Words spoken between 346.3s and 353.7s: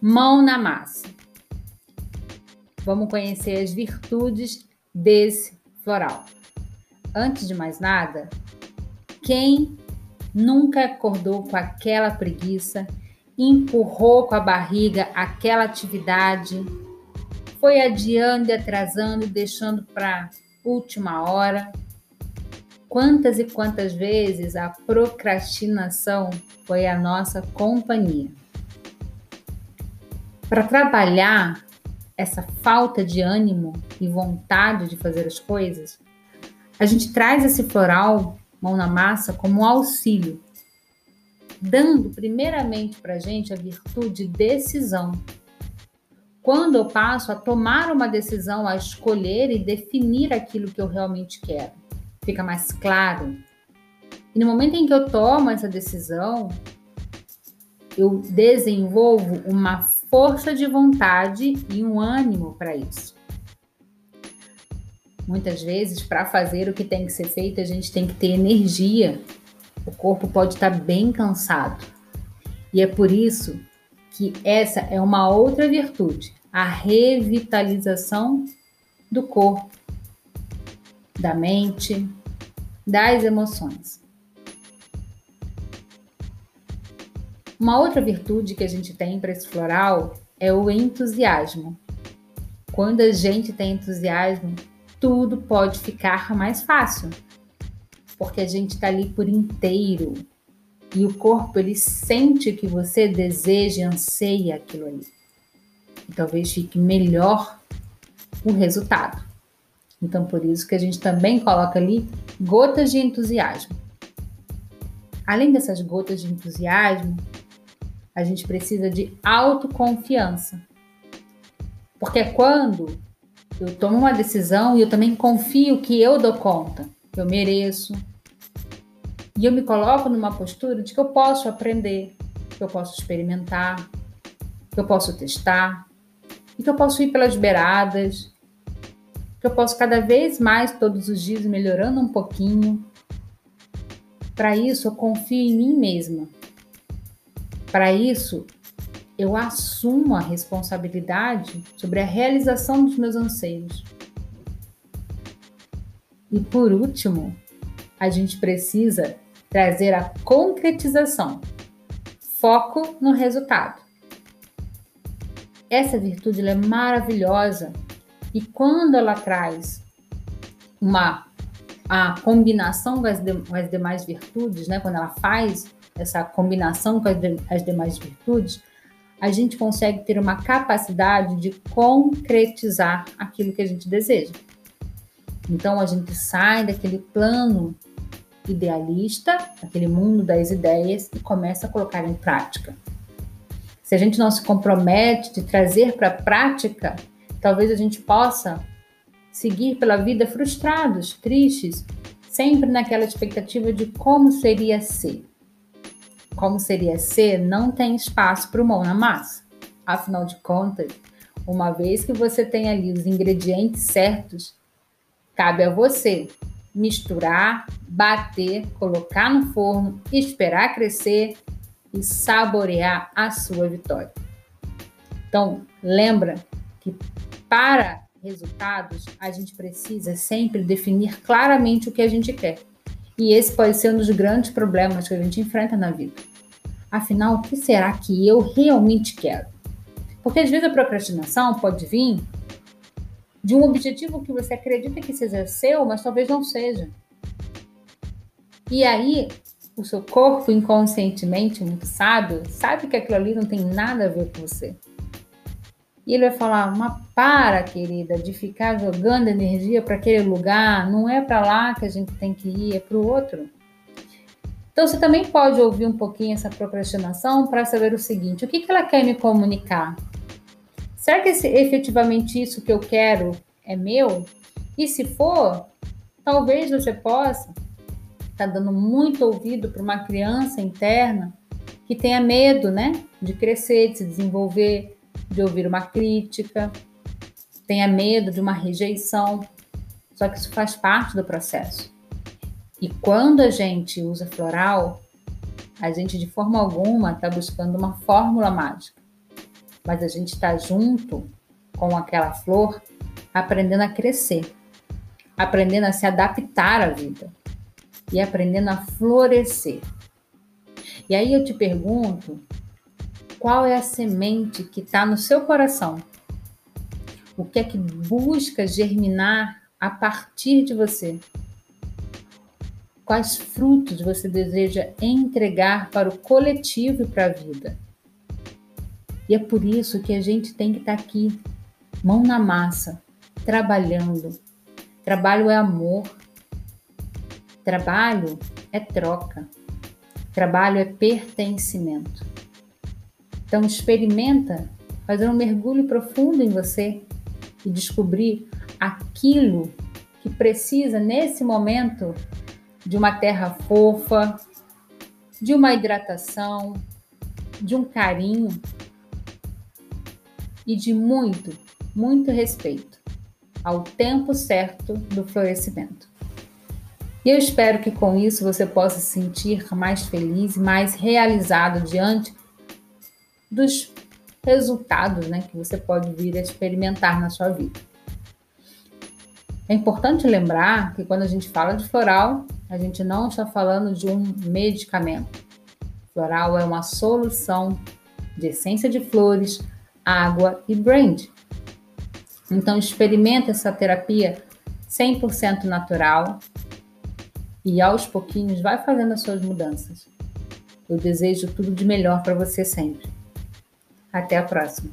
em você e descobrir aquilo que precisa nesse momento de uma terra